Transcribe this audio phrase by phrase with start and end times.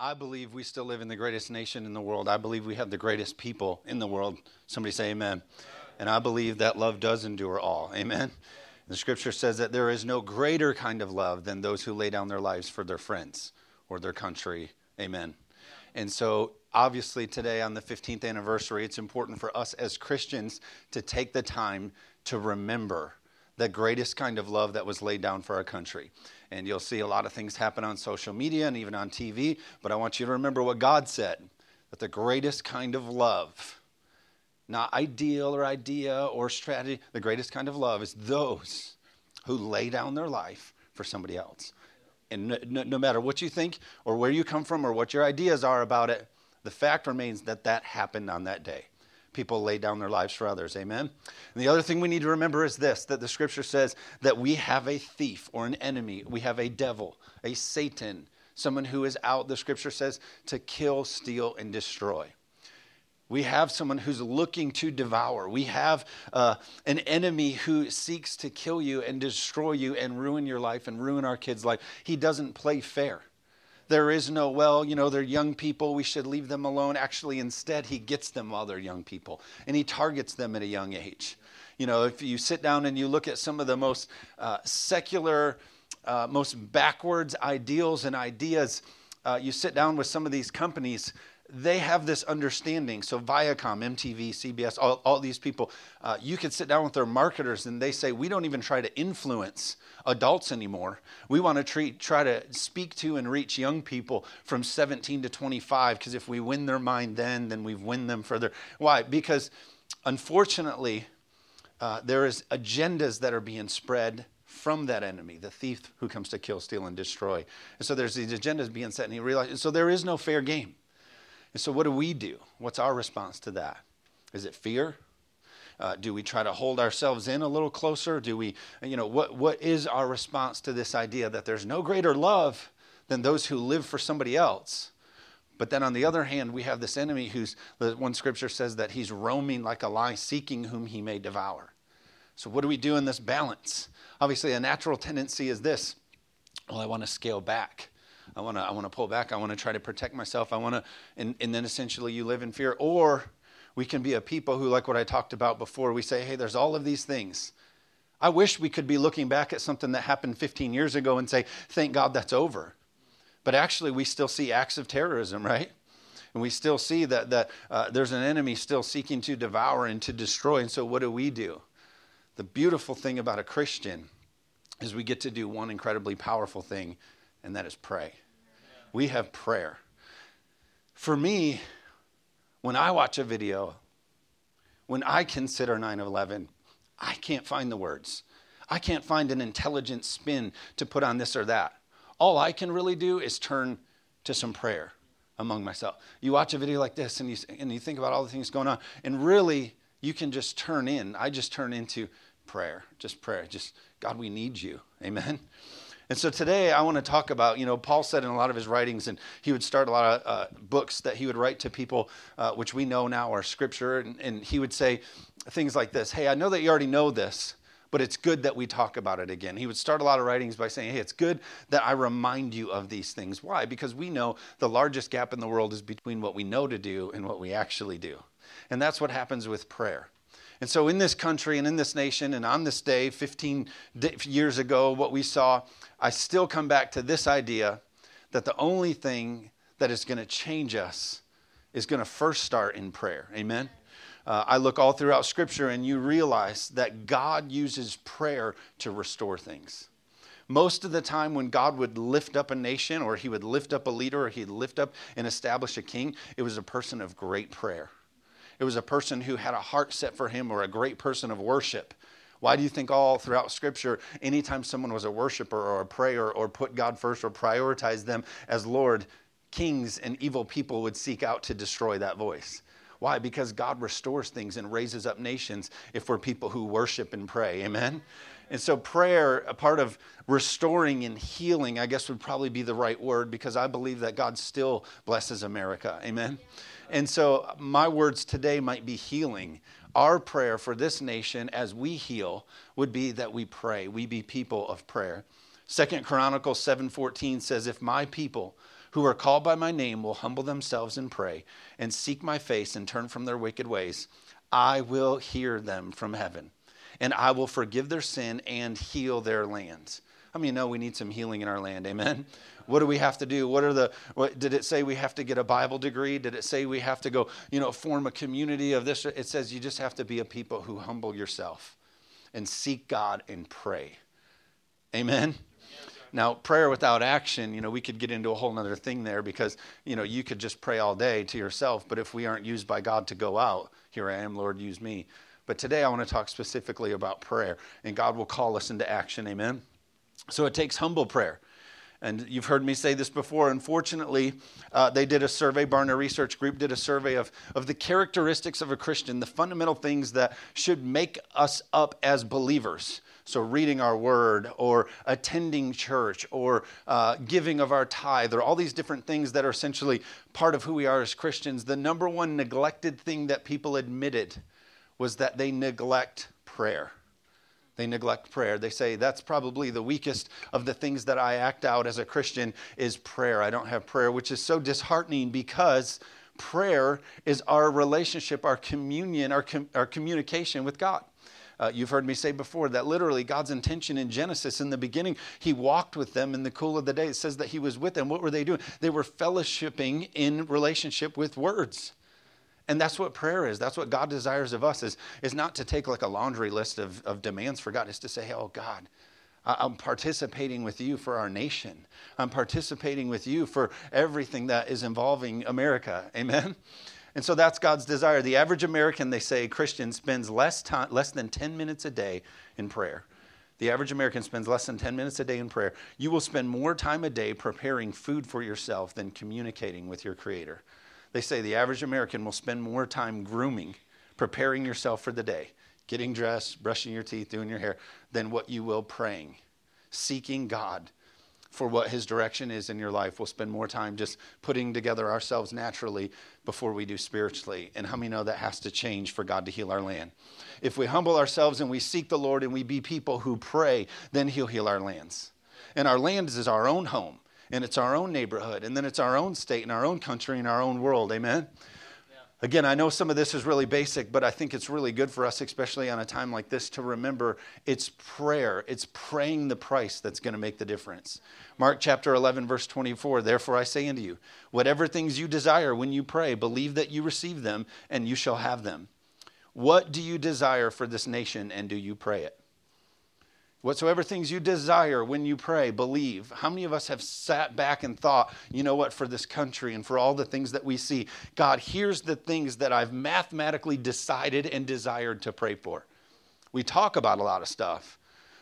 [0.00, 2.28] I believe we still live in the greatest nation in the world.
[2.28, 4.38] I believe we have the greatest people in the world.
[4.68, 5.42] Somebody say amen.
[5.98, 7.90] And I believe that love does endure all.
[7.92, 8.30] Amen.
[8.86, 12.10] The scripture says that there is no greater kind of love than those who lay
[12.10, 13.52] down their lives for their friends
[13.88, 14.70] or their country.
[15.00, 15.34] Amen.
[15.96, 20.60] And so, obviously, today on the 15th anniversary, it's important for us as Christians
[20.92, 21.90] to take the time
[22.26, 23.14] to remember
[23.58, 26.10] the greatest kind of love that was laid down for our country.
[26.50, 29.58] And you'll see a lot of things happen on social media and even on TV,
[29.82, 31.50] but I want you to remember what God said
[31.90, 33.80] that the greatest kind of love,
[34.68, 38.94] not ideal or idea or strategy, the greatest kind of love is those
[39.46, 41.72] who lay down their life for somebody else.
[42.30, 45.24] And no, no, matter what you think or where you come from or what your
[45.24, 46.28] ideas are about it,
[46.62, 48.84] the fact remains that that happened on that day
[49.32, 50.76] people lay down their lives for others.
[50.76, 51.10] Amen.
[51.54, 54.38] And the other thing we need to remember is this that the scripture says that
[54.38, 59.04] we have a thief or an enemy, we have a devil, a Satan, someone who
[59.04, 62.26] is out, the scripture says, to kill, steal, and destroy.
[63.28, 65.48] We have someone who's looking to devour.
[65.48, 66.54] We have uh,
[66.86, 71.02] an enemy who seeks to kill you and destroy you and ruin your life and
[71.02, 71.80] ruin our kids' life.
[72.04, 73.20] He doesn't play fair.
[73.88, 76.96] There is no, well, you know, they're young people, we should leave them alone.
[76.96, 80.66] Actually, instead, he gets them while they're young people and he targets them at a
[80.66, 81.36] young age.
[81.78, 84.58] You know, if you sit down and you look at some of the most uh,
[84.64, 85.58] secular,
[86.04, 88.82] uh, most backwards ideals and ideas,
[89.24, 91.12] uh, you sit down with some of these companies,
[91.50, 93.02] they have this understanding.
[93.02, 95.70] So Viacom, MTV, CBS, all, all these people,
[96.02, 98.80] uh, you can sit down with their marketers and they say, we don't even try
[98.80, 101.00] to influence adults anymore.
[101.28, 105.28] We want to treat, try to speak to and reach young people from 17 to
[105.28, 108.52] 25 because if we win their mind then, then we've win them further.
[108.78, 109.02] Why?
[109.02, 109.50] Because
[110.04, 111.06] unfortunately,
[111.80, 116.28] uh, there is agendas that are being spread from that enemy, the thief who comes
[116.30, 117.44] to kill, steal, and destroy.
[117.78, 120.40] And so there's these agendas being set, and he realizes, so there is no fair
[120.40, 120.74] game.
[121.52, 122.38] And so, what do we do?
[122.58, 123.78] What's our response to that?
[124.32, 124.96] Is it fear?
[125.80, 128.20] Uh, do we try to hold ourselves in a little closer?
[128.20, 131.82] Do we, you know, what, what is our response to this idea that there's no
[131.82, 132.70] greater love
[133.06, 134.90] than those who live for somebody else?
[135.56, 138.92] But then on the other hand, we have this enemy who's, one scripture says that
[138.92, 141.72] he's roaming like a lion, seeking whom he may devour.
[142.36, 143.88] So, what do we do in this balance?
[144.20, 145.96] Obviously, a natural tendency is this
[146.68, 147.88] well, I want to scale back.
[148.38, 149.32] I want to I want to pull back.
[149.32, 150.52] I want to try to protect myself.
[150.52, 150.84] I want to
[151.16, 153.24] and, and then essentially you live in fear or
[153.74, 155.92] we can be a people who like what I talked about before.
[155.92, 157.52] We say, "Hey, there's all of these things.
[158.20, 161.28] I wish we could be looking back at something that happened 15 years ago and
[161.28, 162.74] say, "Thank God that's over."
[163.44, 165.70] But actually, we still see acts of terrorism, right?
[166.34, 170.00] And we still see that, that uh, there's an enemy still seeking to devour and
[170.02, 170.58] to destroy.
[170.58, 171.62] And so, what do we do?
[172.36, 174.08] The beautiful thing about a Christian
[174.80, 176.96] is we get to do one incredibly powerful thing,
[177.42, 178.12] and that is pray.
[178.92, 179.78] We have prayer.
[180.94, 181.60] For me,
[182.62, 183.76] when I watch a video,
[184.86, 186.48] when I consider 9 11,
[186.98, 188.24] I can't find the words.
[188.68, 191.74] I can't find an intelligent spin to put on this or that.
[192.18, 193.78] All I can really do is turn
[194.24, 194.92] to some prayer
[195.38, 195.96] among myself.
[196.20, 198.50] You watch a video like this and you, and you think about all the things
[198.50, 201.16] going on, and really, you can just turn in.
[201.16, 202.08] I just turn into
[202.46, 203.46] prayer, just prayer.
[203.48, 204.80] Just, God, we need you.
[205.02, 205.38] Amen.
[206.10, 208.48] And so today I want to talk about, you know, Paul said in a lot
[208.48, 211.36] of his writings, and he would start a lot of uh, books that he would
[211.36, 212.08] write to people,
[212.38, 213.98] uh, which we know now are scripture.
[213.98, 215.02] And, and he would say
[215.50, 217.56] things like this Hey, I know that you already know this,
[217.90, 219.58] but it's good that we talk about it again.
[219.58, 222.54] He would start a lot of writings by saying, Hey, it's good that I remind
[222.54, 223.42] you of these things.
[223.42, 223.66] Why?
[223.66, 226.78] Because we know the largest gap in the world is between what we know to
[226.78, 228.22] do and what we actually do.
[228.70, 230.08] And that's what happens with prayer.
[230.60, 233.68] And so, in this country and in this nation, and on this day, 15
[234.24, 235.62] years ago, what we saw,
[236.00, 237.80] I still come back to this idea
[238.32, 241.22] that the only thing that is going to change us
[241.72, 243.28] is going to first start in prayer.
[243.34, 243.70] Amen?
[244.26, 249.38] Uh, I look all throughout Scripture, and you realize that God uses prayer to restore
[249.38, 249.88] things.
[250.48, 253.72] Most of the time, when God would lift up a nation, or He would lift
[253.72, 257.00] up a leader, or He'd lift up and establish a king, it was a person
[257.00, 257.90] of great prayer.
[258.58, 261.30] It was a person who had a heart set for him or a great person
[261.30, 261.94] of worship.
[262.40, 266.32] Why do you think all throughout Scripture, anytime someone was a worshiper or a prayer
[266.32, 269.06] or put God first or prioritized them as Lord,
[269.50, 272.62] kings and evil people would seek out to destroy that voice?
[273.00, 273.18] Why?
[273.18, 277.62] Because God restores things and raises up nations if we're people who worship and pray.
[277.64, 278.02] Amen?
[278.50, 282.74] And so, prayer, a part of restoring and healing, I guess would probably be the
[282.74, 286.00] right word because I believe that God still blesses America.
[286.02, 286.38] Amen?
[286.90, 289.60] And so, my words today might be healing.
[289.94, 292.46] Our prayer for this nation as we heal
[292.76, 293.88] would be that we pray.
[293.88, 295.24] We be people of prayer.
[295.66, 298.56] Second Chronicles 7:14 says, "If my people
[298.92, 301.44] who are called by my name will humble themselves and pray
[301.78, 304.08] and seek my face and turn from their wicked ways,
[304.50, 306.52] I will hear them from heaven
[307.00, 310.00] and I will forgive their sin and heal their lands.
[310.34, 311.86] I mean, no, we need some healing in our land.
[311.86, 312.26] Amen.
[312.66, 313.48] What do we have to do?
[313.48, 316.18] What are the, what, did it say we have to get a Bible degree?
[316.18, 319.06] Did it say we have to go, you know, form a community of this?
[319.06, 321.76] It says you just have to be a people who humble yourself
[322.34, 323.92] and seek God and pray.
[324.94, 325.34] Amen.
[326.12, 329.22] Now, prayer without action, you know, we could get into a whole other thing there
[329.22, 332.46] because, you know, you could just pray all day to yourself, but if we aren't
[332.46, 335.06] used by God to go out, here I am, Lord, use me.
[335.46, 338.88] But today I want to talk specifically about prayer, and God will call us into
[338.88, 339.26] action.
[339.26, 339.62] Amen.
[340.30, 341.40] So it takes humble prayer.
[342.00, 343.50] And you've heard me say this before.
[343.50, 344.34] Unfortunately,
[344.72, 348.60] uh, they did a survey, Barna Research Group did a survey of, of the characteristics
[348.60, 353.00] of a Christian, the fundamental things that should make us up as believers.
[353.24, 358.56] So, reading our word, or attending church, or uh, giving of our tithe, or all
[358.56, 360.00] these different things that are essentially
[360.32, 361.66] part of who we are as Christians.
[361.66, 364.36] The number one neglected thing that people admitted
[364.96, 366.92] was that they neglect prayer.
[367.78, 368.58] They neglect prayer.
[368.58, 372.04] They say that's probably the weakest of the things that I act out as a
[372.04, 373.40] Christian is prayer.
[373.40, 376.00] I don't have prayer, which is so disheartening because
[376.38, 381.04] prayer is our relationship, our communion, our, com- our communication with God.
[381.60, 385.16] Uh, you've heard me say before that literally God's intention in Genesis, in the beginning,
[385.38, 387.06] He walked with them in the cool of the day.
[387.06, 388.08] It says that He was with them.
[388.08, 388.58] What were they doing?
[388.80, 391.92] They were fellowshipping in relationship with words.
[392.68, 393.58] And that's what prayer is.
[393.58, 396.78] That's what God desires of us is, is not to take like a laundry list
[396.78, 397.88] of, of demands for God.
[397.88, 398.88] It's to say, oh God,
[399.44, 401.86] I'm participating with you for our nation.
[402.18, 406.10] I'm participating with you for everything that is involving America.
[406.14, 406.54] Amen?
[407.14, 408.20] And so that's God's desire.
[408.20, 412.22] The average American, they say, Christian, spends less, time, less than 10 minutes a day
[412.58, 413.04] in prayer.
[413.58, 415.72] The average American spends less than 10 minutes a day in prayer.
[415.96, 420.14] You will spend more time a day preparing food for yourself than communicating with your
[420.14, 420.62] Creator.
[421.12, 423.74] They say the average American will spend more time grooming,
[424.16, 425.48] preparing yourself for the day,
[425.86, 427.76] getting dressed, brushing your teeth, doing your hair,
[428.12, 429.36] than what you will praying,
[429.90, 430.90] seeking God
[431.50, 433.18] for what His direction is in your life.
[433.18, 436.10] We'll spend more time just putting together ourselves naturally
[436.44, 437.70] before we do spiritually.
[437.74, 440.10] And how many know that has to change for God to heal our land?
[440.60, 443.86] If we humble ourselves and we seek the Lord and we be people who pray,
[444.12, 445.30] then He'll heal our lands.
[445.74, 447.18] And our land is our own home
[447.50, 450.38] and it's our own neighborhood, and then it's our own state and our own country
[450.38, 451.12] and our own world.
[451.12, 451.48] Amen?
[452.10, 452.16] Yeah.
[452.42, 455.10] Again, I know some of this is really basic, but I think it's really good
[455.10, 458.64] for us, especially on a time like this, to remember it's prayer.
[458.68, 461.20] It's praying the price that's going to make the difference.
[461.56, 464.18] Mark chapter 11, verse 24 Therefore I say unto you,
[464.50, 468.36] whatever things you desire when you pray, believe that you receive them, and you shall
[468.36, 468.88] have them.
[469.52, 472.37] What do you desire for this nation, and do you pray it?
[473.60, 476.30] Whatsoever things you desire when you pray, believe.
[476.30, 479.74] How many of us have sat back and thought, you know what, for this country
[479.74, 483.76] and for all the things that we see, God, here's the things that I've mathematically
[483.76, 485.86] decided and desired to pray for?
[486.52, 487.98] We talk about a lot of stuff.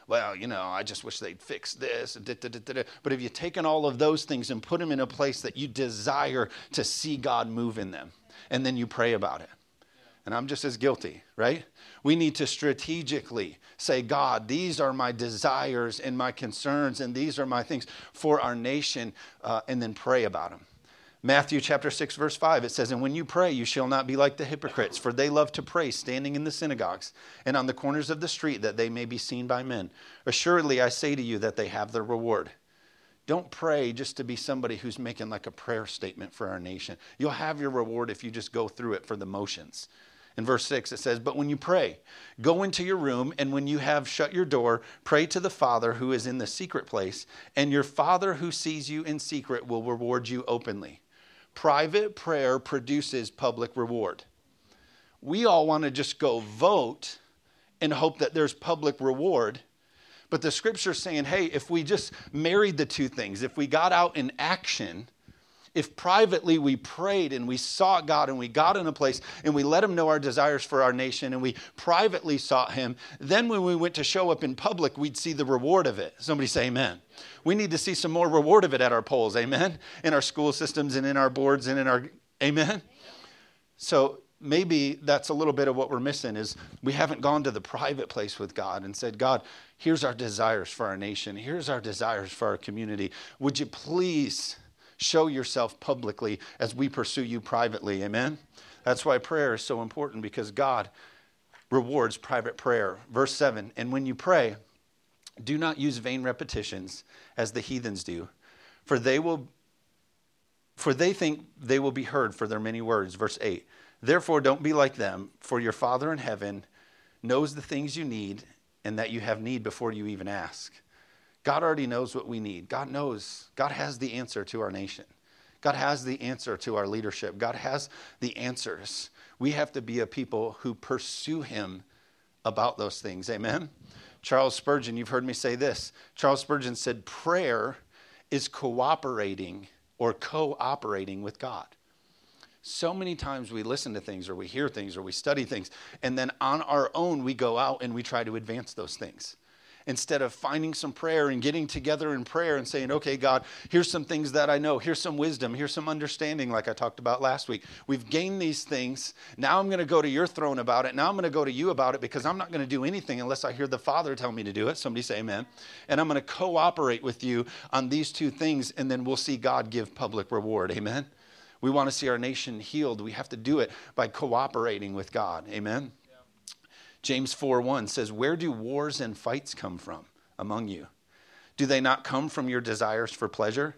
[0.06, 2.16] Well, you know, I just wish they'd fix this.
[2.16, 5.56] But have you taken all of those things and put them in a place that
[5.56, 8.12] you desire to see God move in them?
[8.50, 9.48] And then you pray about it.
[10.26, 11.64] And I'm just as guilty, right?
[12.02, 17.38] We need to strategically say, God, these are my desires and my concerns, and these
[17.38, 19.12] are my things for our nation,
[19.44, 20.60] uh, and then pray about them.
[21.22, 24.16] Matthew chapter 6, verse 5, it says, And when you pray, you shall not be
[24.16, 27.12] like the hypocrites, for they love to pray standing in the synagogues
[27.44, 29.90] and on the corners of the street, that they may be seen by men.
[30.26, 32.50] Assuredly, I say to you that they have their reward.
[33.26, 36.96] Don't pray just to be somebody who's making like a prayer statement for our nation.
[37.18, 39.88] You'll have your reward if you just go through it for the motions.
[40.36, 41.98] In verse 6, it says, But when you pray,
[42.40, 45.94] go into your room, and when you have shut your door, pray to the Father
[45.94, 49.82] who is in the secret place, and your Father who sees you in secret will
[49.82, 51.00] reward you openly.
[51.54, 54.24] Private prayer produces public reward.
[55.22, 57.18] We all want to just go vote
[57.80, 59.60] and hope that there's public reward.
[60.28, 63.92] But the scripture's saying, hey, if we just married the two things, if we got
[63.92, 65.08] out in action,
[65.76, 69.54] if privately we prayed and we sought God and we got in a place and
[69.54, 73.46] we let Him know our desires for our nation and we privately sought Him, then
[73.46, 76.14] when we went to show up in public, we'd see the reward of it.
[76.18, 76.98] Somebody say amen.
[77.44, 80.22] We need to see some more reward of it at our polls, amen, in our
[80.22, 82.06] school systems and in our boards and in our,
[82.42, 82.80] amen.
[83.76, 87.50] So maybe that's a little bit of what we're missing is we haven't gone to
[87.50, 89.42] the private place with God and said, God,
[89.76, 91.36] here's our desires for our nation.
[91.36, 93.10] Here's our desires for our community.
[93.38, 94.56] Would you please
[94.96, 98.02] show yourself publicly as we pursue you privately.
[98.02, 98.38] Amen?
[98.84, 100.90] That's why prayer is so important because God
[101.70, 102.98] rewards private prayer.
[103.10, 104.56] Verse 7 And when you pray,
[105.42, 107.04] do not use vain repetitions
[107.36, 108.28] as the heathens do,
[108.84, 109.48] for they will
[110.76, 113.14] For they think they will be heard for their many words.
[113.14, 113.66] Verse 8.
[114.02, 116.64] Therefore, don't be like them, for your Father in heaven
[117.22, 118.44] knows the things you need
[118.84, 120.72] and that you have need before you even ask.
[121.46, 122.68] God already knows what we need.
[122.68, 123.50] God knows.
[123.54, 125.04] God has the answer to our nation.
[125.60, 127.38] God has the answer to our leadership.
[127.38, 127.88] God has
[128.18, 129.10] the answers.
[129.38, 131.84] We have to be a people who pursue Him
[132.44, 133.30] about those things.
[133.30, 133.68] Amen?
[134.22, 135.92] Charles Spurgeon, you've heard me say this.
[136.16, 137.76] Charles Spurgeon said, Prayer
[138.32, 141.66] is cooperating or cooperating with God.
[142.60, 145.70] So many times we listen to things or we hear things or we study things,
[146.02, 149.36] and then on our own we go out and we try to advance those things.
[149.88, 153.90] Instead of finding some prayer and getting together in prayer and saying, okay, God, here's
[153.90, 154.78] some things that I know.
[154.78, 155.54] Here's some wisdom.
[155.54, 157.64] Here's some understanding, like I talked about last week.
[157.86, 159.14] We've gained these things.
[159.36, 160.94] Now I'm going to go to your throne about it.
[160.96, 162.84] Now I'm going to go to you about it because I'm not going to do
[162.84, 164.76] anything unless I hear the Father tell me to do it.
[164.76, 165.46] Somebody say amen.
[165.88, 169.36] And I'm going to cooperate with you on these two things, and then we'll see
[169.36, 170.72] God give public reward.
[170.72, 171.06] Amen
[171.60, 175.12] we want to see our nation healed, we have to do it by cooperating with
[175.12, 175.48] God.
[175.48, 175.92] Amen.
[177.06, 180.06] James 4 1 says, Where do wars and fights come from
[180.40, 180.88] among you?
[181.56, 183.76] Do they not come from your desires for pleasure?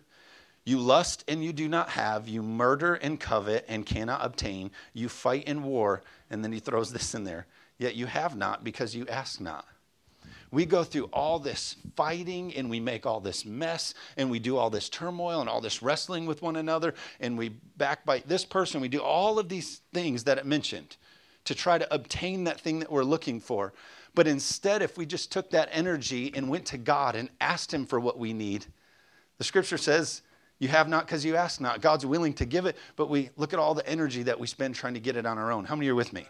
[0.65, 2.27] You lust and you do not have.
[2.27, 4.71] You murder and covet and cannot obtain.
[4.95, 6.03] You fight in war.
[6.31, 7.47] And then he throws this in there.
[7.77, 9.67] Yet you have not because you ask not.
[10.51, 14.57] We go through all this fighting and we make all this mess and we do
[14.57, 18.81] all this turmoil and all this wrestling with one another and we backbite this person.
[18.81, 20.97] We do all of these things that it mentioned
[21.49, 23.73] to try to obtain that thing that we're looking for.
[24.15, 27.87] But instead, if we just took that energy and went to God and asked Him
[27.87, 28.67] for what we need,
[29.39, 30.21] the scripture says,
[30.59, 31.81] You have not because you ask not.
[31.81, 34.75] God's willing to give it, but we look at all the energy that we spend
[34.75, 35.65] trying to get it on our own.
[35.65, 36.27] How many are with me?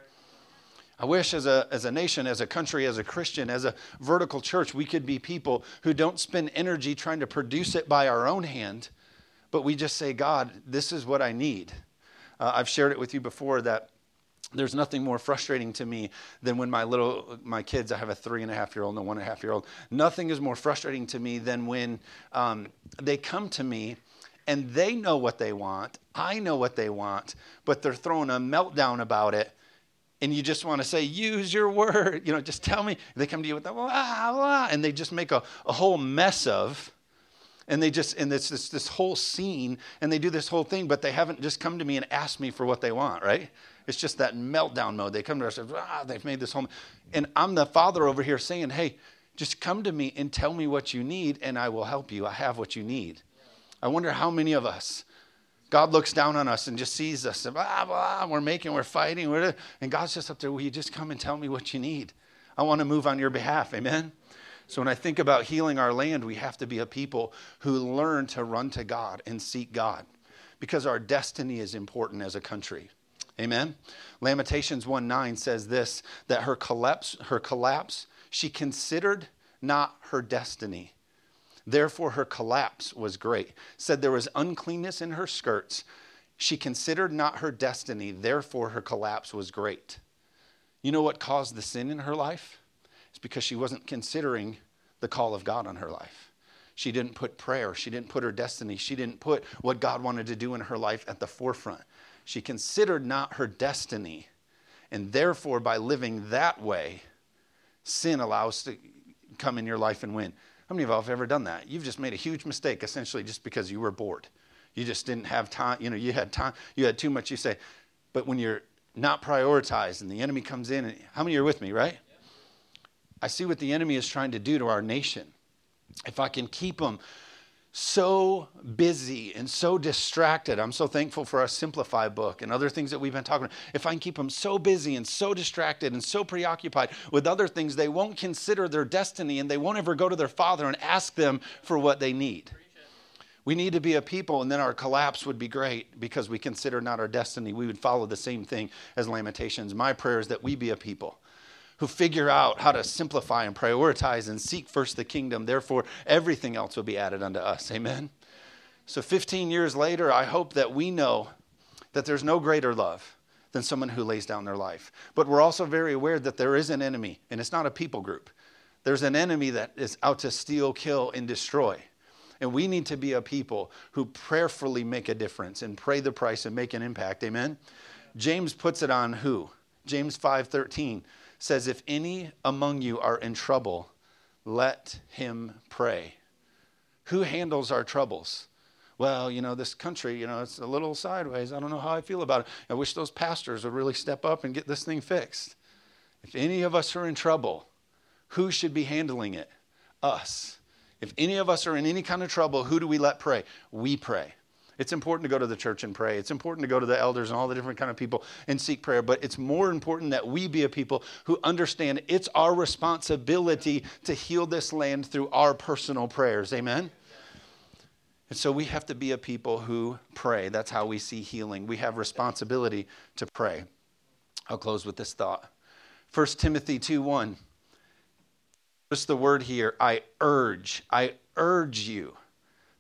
[1.01, 3.75] I wish as a, as a nation, as a country, as a Christian, as a
[3.99, 8.07] vertical church, we could be people who don't spend energy trying to produce it by
[8.07, 8.91] our own hand,
[9.51, 11.73] but we just say, God, this is what I need.
[12.39, 13.91] Uh, I've shared it with you before that
[14.55, 16.11] there's nothing more frustrating to me
[16.43, 18.97] than when my little my kids i have a three and a half year old
[18.97, 21.67] and a one and a half year old nothing is more frustrating to me than
[21.67, 21.99] when
[22.33, 22.67] um,
[23.02, 23.97] they come to me
[24.47, 28.35] and they know what they want i know what they want but they're throwing a
[28.35, 29.52] meltdown about it
[30.21, 32.97] and you just want to say, use your word, you know, just tell me.
[33.17, 35.99] They come to you with the blah, blah, and they just make a, a whole
[35.99, 36.93] mess of,
[37.69, 40.88] and they just, and it's this, this whole scene, and they do this whole thing,
[40.88, 43.50] but they haven't just come to me and asked me for what they want, right?
[43.88, 45.12] It's just that meltdown mode.
[45.12, 46.68] They come to us, ah, they've made this home.
[47.12, 48.97] and I'm the father over here saying, hey,
[49.35, 52.26] just come to me and tell me what you need, and I will help you.
[52.26, 53.23] I have what you need.
[53.83, 55.04] I wonder how many of us
[55.71, 57.45] God looks down on us and just sees us.
[57.45, 59.30] And blah, blah, we're making, we're fighting.
[59.30, 61.80] We're, and God's just up there, will you just come and tell me what you
[61.80, 62.12] need?
[62.57, 63.75] I want to move on your behalf.
[63.75, 64.12] Amen?
[64.66, 67.95] So when I think about healing our land, we have to be a people who
[67.95, 70.04] learn to run to God and seek God
[70.59, 72.90] because our destiny is important as a country.
[73.40, 73.76] Amen?
[74.21, 79.28] Lamentations 1 9 says this that her collapse, her collapse, she considered
[79.62, 80.92] not her destiny
[81.68, 83.52] Therefore, her collapse was great.
[83.76, 85.85] Said there was uncleanness in her skirts.
[86.38, 88.11] She considered not her destiny.
[88.11, 89.99] Therefore, her collapse was great.
[90.80, 92.57] You know what caused the sin in her life?
[93.11, 94.57] It's because she wasn't considering
[95.00, 96.33] the call of God on her life.
[96.75, 97.75] She didn't put prayer.
[97.75, 98.76] She didn't put her destiny.
[98.76, 101.83] She didn't put what God wanted to do in her life at the forefront.
[102.28, 104.26] She considered not her destiny.
[104.90, 107.00] And therefore, by living that way,
[107.85, 108.76] sin allows to
[109.38, 110.35] come in your life and win.
[110.68, 111.70] How many of y'all have ever done that?
[111.70, 114.28] You've just made a huge mistake essentially just because you were bored.
[114.75, 115.78] You just didn't have time.
[115.80, 116.52] You know, you had time.
[116.76, 117.30] You had too much.
[117.30, 117.56] You say,
[118.12, 118.61] but when you're
[118.94, 121.97] not prioritized and the enemy comes in, and, how many are with me, right?
[123.23, 125.28] I see what the enemy is trying to do to our nation.
[126.04, 126.99] If I can keep them
[127.78, 130.58] so busy and so distracted.
[130.58, 133.56] I'm so thankful for our Simplify book and other things that we've been talking about.
[133.73, 137.47] If I can keep them so busy and so distracted and so preoccupied with other
[137.47, 140.76] things, they won't consider their destiny and they won't ever go to their father and
[140.82, 142.50] ask them for what they need.
[143.44, 146.38] We need to be a people, and then our collapse would be great because we
[146.38, 147.54] consider not our destiny.
[147.54, 149.75] We would follow the same thing as Lamentations.
[149.75, 151.18] My prayer is that we be a people
[151.78, 155.47] who figure out how to simplify and prioritize and seek first the kingdom.
[155.47, 157.70] Therefore, everything else will be added unto us.
[157.70, 158.11] Amen.
[158.87, 161.28] So, 15 years later, I hope that we know
[161.92, 163.16] that there's no greater love
[163.52, 164.92] than someone who lays down their life.
[165.14, 168.00] But we're also very aware that there is an enemy, and it's not a people
[168.00, 168.30] group.
[168.85, 171.82] There's an enemy that is out to steal, kill, and destroy.
[172.40, 176.12] And we need to be a people who prayerfully make a difference and pray the
[176.12, 177.25] price and make an impact.
[177.25, 177.58] Amen.
[178.16, 179.50] James puts it on who?
[179.87, 181.02] James 5:13
[181.38, 183.90] says, If any among you are in trouble,
[184.45, 186.14] let him pray.
[187.04, 188.49] Who handles our troubles?
[188.99, 191.52] well, you know, this country, you know, it's a little sideways.
[191.52, 192.47] I don't know how I feel about it.
[192.68, 195.54] I wish those pastors would really step up and get this thing fixed.
[196.25, 197.68] If any of us are in trouble,
[198.28, 199.49] who should be handling it?
[200.02, 200.59] Us.
[201.00, 203.45] If any of us are in any kind of trouble, who do we let pray?
[203.71, 204.35] We pray.
[204.78, 206.18] It's important to go to the church and pray.
[206.18, 208.61] It's important to go to the elders and all the different kind of people and
[208.61, 212.54] seek prayer, but it's more important that we be a people who understand it's our
[212.54, 216.52] responsibility to heal this land through our personal prayers.
[216.52, 216.90] Amen.
[218.30, 220.49] And so we have to be a people who pray.
[220.49, 221.66] That's how we see healing.
[221.66, 223.64] We have responsibility to pray.
[224.49, 225.50] I'll close with this thought.
[226.14, 227.37] 1 Timothy 2 1.
[228.88, 229.75] What's the word here?
[229.80, 230.82] I urge.
[230.90, 232.16] I urge you.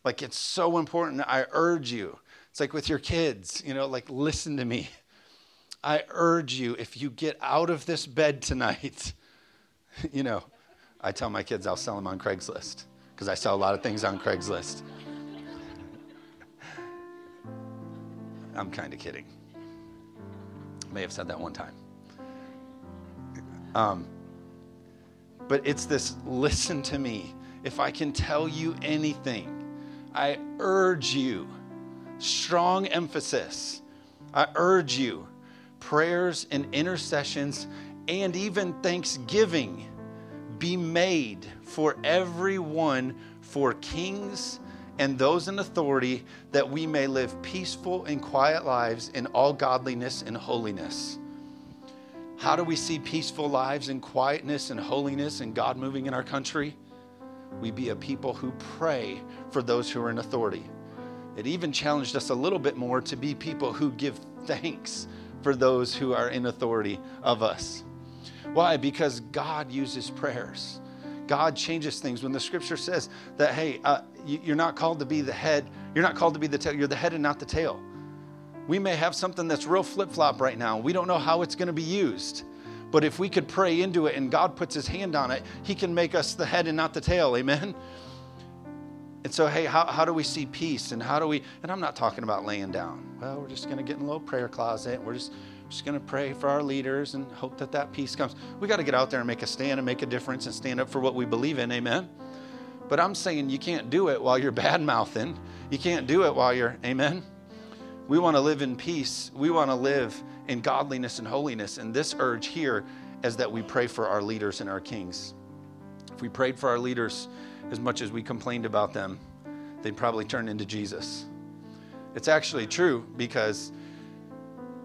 [0.04, 1.20] Like it's so important.
[1.26, 2.18] I urge you.
[2.50, 4.88] It's like with your kids, you know, like listen to me.
[5.82, 9.12] I urge you, if you get out of this bed tonight,
[10.12, 10.42] you know,
[11.00, 13.82] I tell my kids I'll sell them on Craigslist because I sell a lot of
[13.82, 14.82] things on Craigslist.
[18.56, 19.24] I'm kind of kidding.
[20.92, 21.74] May have said that one time.
[23.74, 24.06] Um,
[25.46, 27.34] but it's this listen to me.
[27.64, 29.57] If I can tell you anything,
[30.18, 31.46] I urge you,
[32.18, 33.82] strong emphasis,
[34.34, 35.28] I urge you,
[35.78, 37.68] prayers and intercessions
[38.08, 39.86] and even thanksgiving
[40.58, 44.58] be made for everyone, for kings
[44.98, 50.22] and those in authority, that we may live peaceful and quiet lives in all godliness
[50.26, 51.16] and holiness.
[52.38, 56.24] How do we see peaceful lives in quietness and holiness and God moving in our
[56.24, 56.74] country?
[57.60, 60.64] We be a people who pray for those who are in authority.
[61.36, 65.08] It even challenged us a little bit more to be people who give thanks
[65.42, 67.84] for those who are in authority of us.
[68.52, 68.76] Why?
[68.76, 70.80] Because God uses prayers.
[71.26, 72.22] God changes things.
[72.22, 76.02] When the scripture says that, hey, uh, you're not called to be the head, you're
[76.02, 77.80] not called to be the tail, you're the head and not the tail.
[78.66, 80.78] We may have something that's real flip flop right now.
[80.78, 82.44] We don't know how it's going to be used.
[82.90, 85.74] But if we could pray into it and God puts his hand on it, he
[85.74, 87.36] can make us the head and not the tail.
[87.36, 87.74] Amen?
[89.24, 90.92] And so, hey, how, how do we see peace?
[90.92, 93.04] And how do we, and I'm not talking about laying down.
[93.20, 94.94] Well, we're just going to get in a little prayer closet.
[94.94, 95.32] And we're just,
[95.68, 98.36] just going to pray for our leaders and hope that that peace comes.
[98.58, 100.54] We got to get out there and make a stand and make a difference and
[100.54, 101.70] stand up for what we believe in.
[101.72, 102.08] Amen?
[102.88, 105.38] But I'm saying you can't do it while you're bad mouthing.
[105.70, 107.22] You can't do it while you're, amen?
[108.08, 109.30] We want to live in peace.
[109.34, 111.76] We want to live in godliness and holiness.
[111.76, 112.86] And this urge here
[113.22, 115.34] is that we pray for our leaders and our kings.
[116.14, 117.28] If we prayed for our leaders
[117.70, 119.18] as much as we complained about them,
[119.82, 121.26] they'd probably turn into Jesus.
[122.14, 123.72] It's actually true because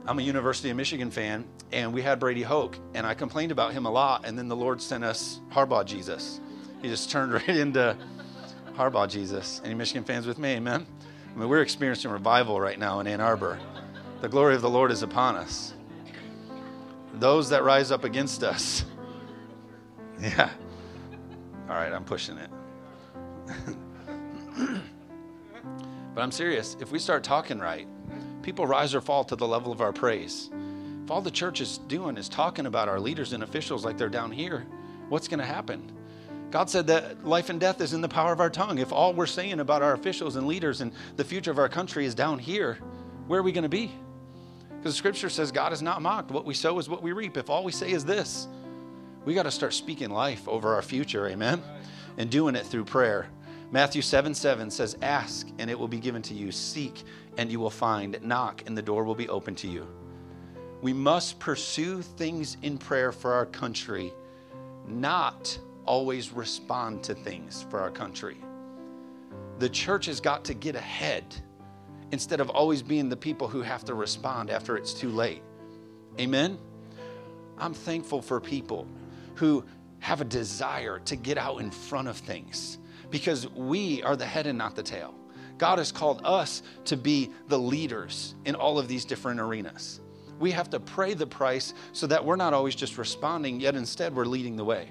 [0.05, 3.71] I'm a University of Michigan fan, and we had Brady Hoke, and I complained about
[3.71, 6.41] him a lot, and then the Lord sent us Harbaugh Jesus.
[6.81, 7.95] He just turned right into
[8.75, 9.61] Harbaugh Jesus.
[9.63, 10.55] Any Michigan fans with me?
[10.55, 10.85] Amen.
[11.33, 13.59] I mean, we're experiencing revival right now in Ann Arbor.
[14.21, 15.73] The glory of the Lord is upon us.
[17.15, 18.85] Those that rise up against us.
[20.21, 20.51] Yeah.
[21.67, 22.49] All right, I'm pushing it.
[26.15, 26.77] but I'm serious.
[26.79, 27.87] If we start talking right,
[28.41, 30.49] people rise or fall to the level of our praise.
[31.03, 34.07] If all the church is doing is talking about our leaders and officials like they're
[34.07, 34.65] down here,
[35.09, 35.91] what's going to happen?
[36.53, 38.77] God said that life and death is in the power of our tongue.
[38.77, 42.05] If all we're saying about our officials and leaders and the future of our country
[42.05, 42.75] is down here,
[43.25, 43.91] where are we going to be?
[44.77, 46.29] Because scripture says God is not mocked.
[46.29, 47.37] What we sow is what we reap.
[47.37, 48.47] If all we say is this,
[49.25, 51.59] we got to start speaking life over our future, amen?
[52.17, 53.29] And doing it through prayer.
[53.71, 56.51] Matthew 7 7 says, Ask and it will be given to you.
[56.51, 57.01] Seek
[57.39, 58.21] and you will find.
[58.21, 59.87] Knock and the door will be open to you.
[60.83, 64.13] We must pursue things in prayer for our country,
[64.87, 68.37] not always respond to things for our country.
[69.59, 71.23] The church has got to get ahead
[72.11, 75.41] instead of always being the people who have to respond after it's too late.
[76.19, 76.57] Amen?
[77.57, 78.87] I'm thankful for people
[79.35, 79.63] who
[79.99, 82.77] have a desire to get out in front of things
[83.09, 85.15] because we are the head and not the tail.
[85.57, 90.01] God has called us to be the leaders in all of these different arenas.
[90.39, 94.15] We have to pray the price so that we're not always just responding, yet instead
[94.15, 94.89] we're leading the way.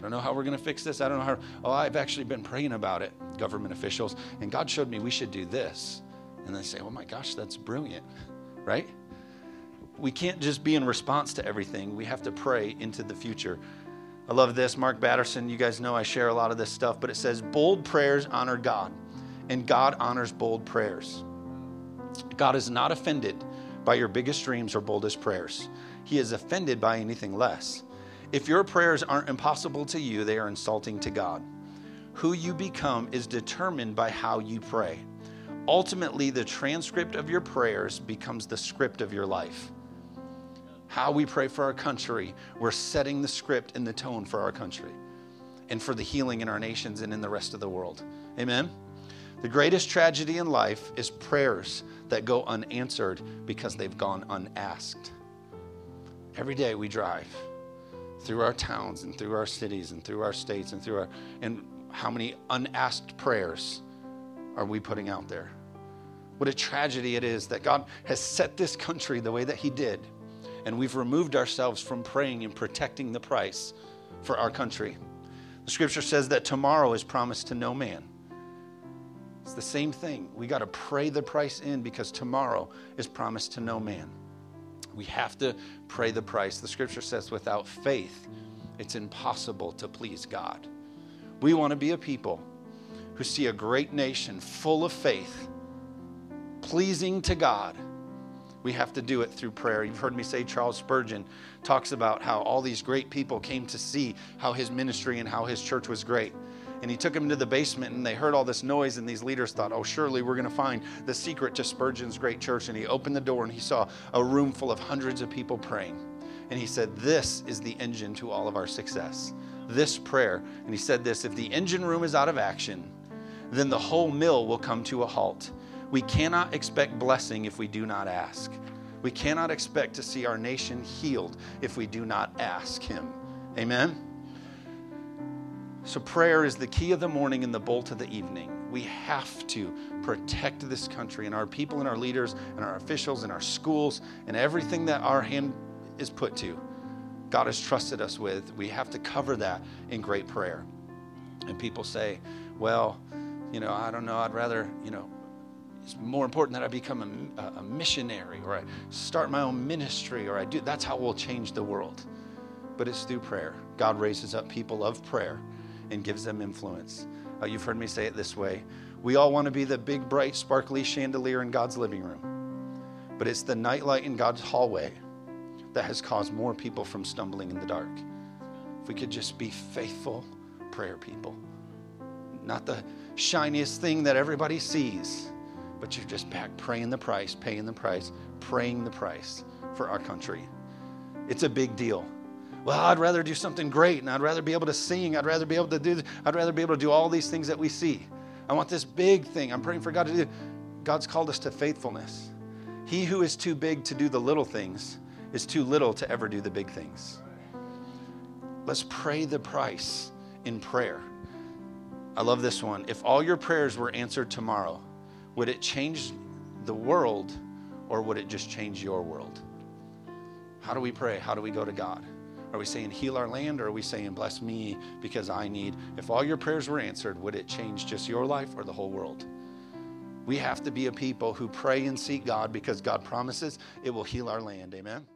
[0.00, 1.02] I don't know how we're going to fix this.
[1.02, 1.36] I don't know how.
[1.62, 5.30] Oh, I've actually been praying about it, government officials, and God showed me we should
[5.30, 6.00] do this.
[6.46, 8.02] And they say, oh my gosh, that's brilliant,
[8.64, 8.88] right?
[9.98, 11.96] We can't just be in response to everything.
[11.96, 13.58] We have to pray into the future.
[14.26, 14.78] I love this.
[14.78, 17.42] Mark Batterson, you guys know I share a lot of this stuff, but it says,
[17.42, 18.94] bold prayers honor God,
[19.50, 21.24] and God honors bold prayers.
[22.38, 23.44] God is not offended
[23.84, 25.68] by your biggest dreams or boldest prayers,
[26.04, 27.82] He is offended by anything less.
[28.32, 31.42] If your prayers aren't impossible to you, they are insulting to God.
[32.14, 35.00] Who you become is determined by how you pray.
[35.68, 39.70] ultimately the transcript of your prayers becomes the script of your life.
[40.88, 44.50] How we pray for our country, we're setting the script and the tone for our
[44.50, 44.90] country
[45.68, 48.02] and for the healing in our nations and in the rest of the world.
[48.38, 48.68] Amen.
[49.42, 55.12] The greatest tragedy in life is prayers that go unanswered because they've gone unasked.
[56.36, 57.28] Every day we drive
[58.20, 61.08] through our towns and through our cities and through our states and through our
[61.42, 63.82] and how many unasked prayers
[64.56, 65.50] are we putting out there?
[66.38, 69.70] What a tragedy it is that God has set this country the way that He
[69.70, 70.00] did,
[70.64, 73.74] and we've removed ourselves from praying and protecting the price
[74.22, 74.96] for our country.
[75.64, 78.04] The scripture says that tomorrow is promised to no man.
[79.42, 80.28] It's the same thing.
[80.34, 84.10] We got to pray the price in because tomorrow is promised to no man.
[84.94, 85.54] We have to
[85.88, 86.58] pray the price.
[86.58, 88.28] The scripture says without faith,
[88.78, 90.66] it's impossible to please God.
[91.40, 92.42] We want to be a people
[93.14, 95.48] who see a great nation full of faith,
[96.62, 97.76] pleasing to God.
[98.62, 99.84] We have to do it through prayer.
[99.84, 101.24] You've heard me say Charles Spurgeon
[101.62, 105.46] talks about how all these great people came to see how his ministry and how
[105.46, 106.34] his church was great
[106.82, 109.22] and he took him to the basement and they heard all this noise and these
[109.22, 112.68] leaders thought oh surely we're going to find the secret to spurgeon's great church.
[112.68, 115.58] And he opened the door and he saw a room full of hundreds of people
[115.58, 115.98] praying.
[116.50, 119.34] And he said this is the engine to all of our success.
[119.68, 120.42] This prayer.
[120.64, 122.90] And he said this if the engine room is out of action
[123.52, 125.50] then the whole mill will come to a halt.
[125.90, 128.52] We cannot expect blessing if we do not ask.
[129.02, 133.12] We cannot expect to see our nation healed if we do not ask him.
[133.58, 134.09] Amen
[135.84, 138.70] so, prayer is the key of the morning and the bolt of the evening.
[138.70, 143.22] We have to protect this country and our people and our leaders and our officials
[143.22, 145.54] and our schools and everything that our hand
[145.98, 146.60] is put to.
[147.30, 148.54] God has trusted us with.
[148.56, 150.64] We have to cover that in great prayer.
[151.46, 152.20] And people say,
[152.58, 153.00] well,
[153.50, 155.08] you know, I don't know, I'd rather, you know,
[155.82, 160.28] it's more important that I become a, a missionary or I start my own ministry
[160.28, 160.60] or I do.
[160.60, 162.04] That's how we'll change the world.
[162.76, 163.54] But it's through prayer.
[163.78, 165.40] God raises up people of prayer
[165.90, 167.06] and gives them influence.
[167.42, 168.62] Uh, you've heard me say it this way
[169.02, 172.80] we all want to be the big, bright, sparkly chandelier in God's living room,
[173.18, 174.92] but it's the nightlight in God's hallway
[175.72, 177.88] that has caused more people from stumbling in the dark.
[178.82, 180.24] If we could just be faithful
[180.70, 181.34] prayer people,
[182.44, 182.82] not the
[183.14, 185.30] shiniest thing that everybody sees,
[185.80, 189.98] but you're just back praying the price, paying the price, praying the price for our
[189.98, 190.46] country.
[191.28, 192.04] It's a big deal
[192.64, 195.16] well, I'd rather do something great and I'd rather be able to sing.
[195.16, 197.46] I'd rather be able to do, I'd rather be able to do all these things
[197.48, 198.06] that we see.
[198.48, 199.52] I want this big thing.
[199.52, 200.26] I'm praying for God to do.
[200.84, 202.30] God's called us to faithfulness.
[202.86, 204.98] He who is too big to do the little things
[205.32, 207.18] is too little to ever do the big things.
[208.66, 210.10] Let's pray the price
[210.44, 211.00] in prayer.
[212.16, 212.84] I love this one.
[212.88, 214.82] If all your prayers were answered tomorrow,
[215.36, 216.12] would it change
[216.64, 217.32] the world
[217.88, 219.40] or would it just change your world?
[220.60, 221.18] How do we pray?
[221.18, 222.04] How do we go to God?
[222.52, 225.76] Are we saying heal our land or are we saying bless me because I need?
[225.96, 228.90] If all your prayers were answered, would it change just your life or the whole
[228.90, 229.24] world?
[230.26, 233.90] We have to be a people who pray and seek God because God promises it
[233.90, 234.74] will heal our land.
[234.74, 235.06] Amen.